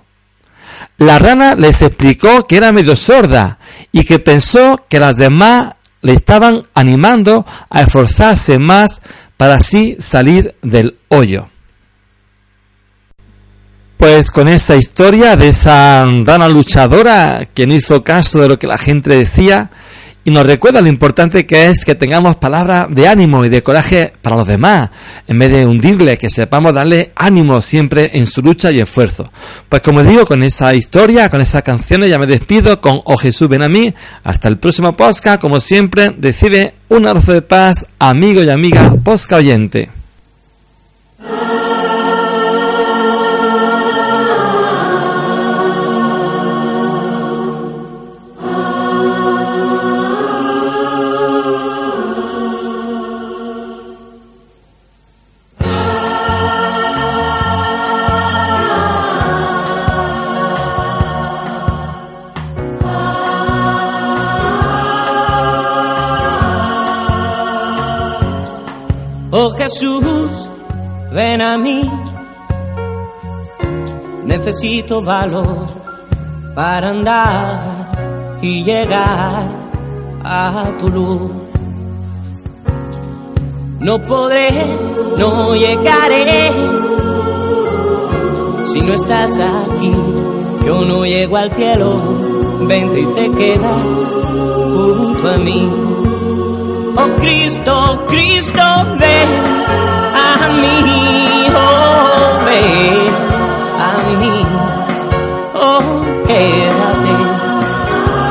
La 0.98 1.20
rana 1.20 1.56
les 1.56 1.82
explicó 1.82 2.46
que 2.46 2.58
era 2.58 2.72
medio 2.72 2.96
sorda 2.96 3.58
y 3.92 4.04
que 4.04 4.20
pensó 4.20 4.80
que 4.88 5.00
las 5.00 5.16
demás 5.18 5.74
le 6.02 6.14
estaban 6.14 6.64
animando 6.74 7.46
a 7.70 7.82
esforzarse 7.82 8.60
más 8.60 9.02
para 9.38 9.56
así 9.56 9.96
salir 10.00 10.56
del 10.62 10.98
hoyo. 11.10 11.48
Pues 13.98 14.32
con 14.32 14.50
esa 14.50 14.76
historia 14.76 15.36
de 15.38 15.48
esa 15.48 16.06
rana 16.26 16.50
luchadora 16.50 17.48
que 17.54 17.66
no 17.66 17.74
hizo 17.74 18.04
caso 18.04 18.42
de 18.42 18.50
lo 18.50 18.60
que 18.60 18.68
la 18.68 18.78
gente 18.78 19.10
decía 19.10 19.72
y 20.26 20.32
nos 20.32 20.46
recuerda 20.46 20.82
lo 20.82 20.88
importante 20.88 21.46
que 21.46 21.68
es 21.68 21.84
que 21.84 21.96
tengamos 21.96 22.38
palabras 22.38 22.88
de 22.90 23.08
ánimo 23.08 23.44
y 23.44 23.50
de 23.50 23.62
coraje 23.62 24.14
para 24.22 24.38
los 24.38 24.48
demás, 24.48 24.90
en 25.28 25.38
vez 25.38 25.52
de 25.52 25.66
hundirle, 25.66 26.18
que 26.18 26.30
sepamos 26.30 26.74
darle 26.74 27.12
ánimo 27.16 27.62
siempre 27.62 28.12
en 28.14 28.26
su 28.26 28.42
lucha 28.42 28.72
y 28.72 28.80
esfuerzo. 28.80 29.30
Pues 29.68 29.82
como 29.82 30.02
digo, 30.02 30.26
con 30.26 30.42
esa 30.44 30.74
historia, 30.74 31.30
con 31.30 31.42
esas 31.42 31.64
canciones, 31.64 32.10
ya 32.10 32.18
me 32.18 32.28
despido 32.28 32.80
con 32.80 33.02
Oh 33.04 33.18
Jesús, 33.18 33.50
ven 33.50 33.64
a 33.64 33.70
mí. 33.70 33.94
Hasta 34.24 34.48
el 34.48 34.58
próximo 34.58 34.96
podcast, 34.96 35.42
como 35.42 35.60
siempre, 35.60 36.16
recibe 36.18 36.74
un 36.88 37.06
abrazo 37.06 37.34
de 37.34 37.42
paz, 37.42 37.86
amigo 38.00 38.44
y 38.44 38.50
amiga 38.50 38.96
posca 39.04 39.36
oyente. 39.38 40.03
Jesús, 69.58 70.50
ven 71.12 71.42
a 71.42 71.58
mí. 71.58 71.90
Necesito 74.26 75.04
valor 75.04 75.68
para 76.56 76.90
andar 76.90 78.40
y 78.42 78.64
llegar 78.64 79.50
a 80.24 80.72
tu 80.78 80.90
luz. 80.90 81.32
No 83.80 84.02
podré, 84.02 84.50
no 85.18 85.56
llegaré 85.56 86.52
si 88.68 88.82
no 88.82 88.94
estás 88.94 89.40
aquí. 89.40 89.92
Yo 90.66 90.86
no 90.86 91.06
llego 91.06 91.36
al 91.36 91.52
cielo, 91.52 91.98
vente 92.62 93.02
y 93.02 93.06
te 93.08 93.30
quedas 93.32 93.84
junto 94.74 95.30
a 95.30 95.38
mí 95.38 96.03
oh 96.96 97.16
Cristo, 97.18 98.06
Cristo, 98.08 98.64
ven 99.00 99.30
a 100.16 100.50
mí, 100.60 101.48
oh 101.56 102.40
ven 102.46 103.08
a 103.80 103.94
mí, 104.20 104.46
oh 105.54 106.06
quédate 106.28 107.16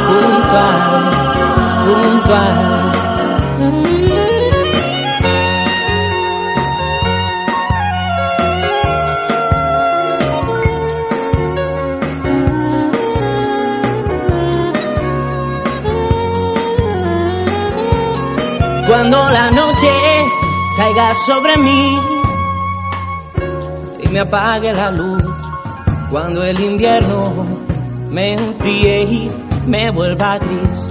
puntual, 0.07 0.93
puntual. 1.87 2.72
Cuando 19.03 19.31
la 19.33 19.51
noche 19.51 19.91
caiga 20.77 21.13
sobre 21.27 21.57
mí 21.57 21.99
y 24.01 24.09
me 24.11 24.21
apague 24.21 24.73
la 24.73 24.93
luz, 24.93 25.25
cuando 26.09 26.45
el 26.45 26.61
invierno 26.61 27.45
me 28.11 28.35
enfríe 28.35 29.03
y 29.03 29.31
me 29.67 29.91
vuelva 29.91 30.39
gris. 30.39 30.89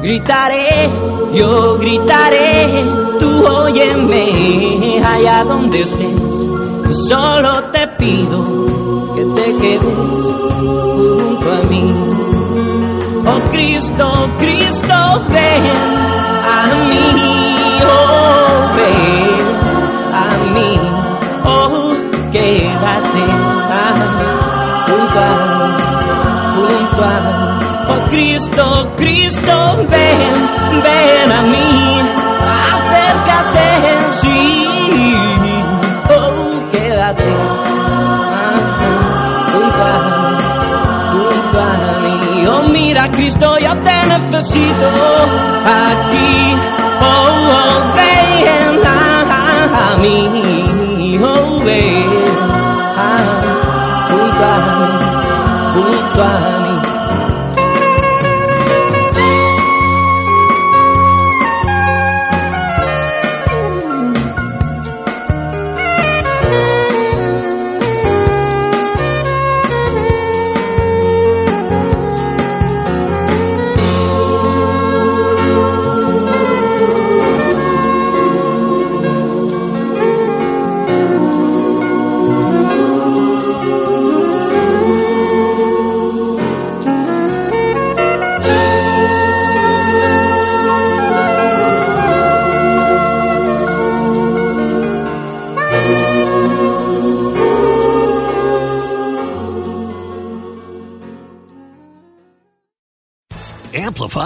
Gritaré, 0.00 0.88
yo 1.34 1.76
gritaré, 1.76 2.82
tú 3.18 3.46
óyeme 3.46 5.02
allá 5.04 5.44
donde 5.44 5.82
estés. 5.82 7.06
Solo 7.06 7.64
te 7.64 7.86
pido 7.98 9.14
que 9.14 9.24
te 9.26 9.56
quedes 9.58 9.82
junto 10.58 11.52
a 11.52 11.62
mí. 11.68 12.33
Oh 13.26 13.40
Cristo, 13.50 14.06
Cristo, 14.38 15.24
ven 15.28 15.64
a 16.46 16.74
mí, 16.88 17.06
oh 17.82 18.68
ven 18.76 19.46
a 20.12 20.28
mí, 20.52 20.72
oh 21.44 21.94
quédate 22.30 23.24
a 23.70 23.94
mí, 23.94 24.28
junto 24.86 25.18
a, 25.18 25.32
junto 26.54 27.02
a. 27.02 27.16
Oh 27.88 28.00
Cristo, 28.10 28.64
Cristo, 28.96 29.54
ven, 29.88 30.32
ven 30.82 31.32
a 31.32 31.42
mí, 31.42 31.73
Cristo, 43.16 43.58
yo 43.58 43.76
te 43.82 44.06
necesito 44.06 44.86
aquí, 45.64 46.56
oh, 47.00 47.50
oh 47.50 47.94
ven 47.94 48.86
a, 48.86 49.20
a 49.92 49.96
mí, 49.98 51.18
oh 51.22 51.60
ven 51.60 52.04
ah, 52.96 53.24
junto 54.10 54.44
a, 54.44 54.56
junto 55.74 56.22
a 56.22 56.63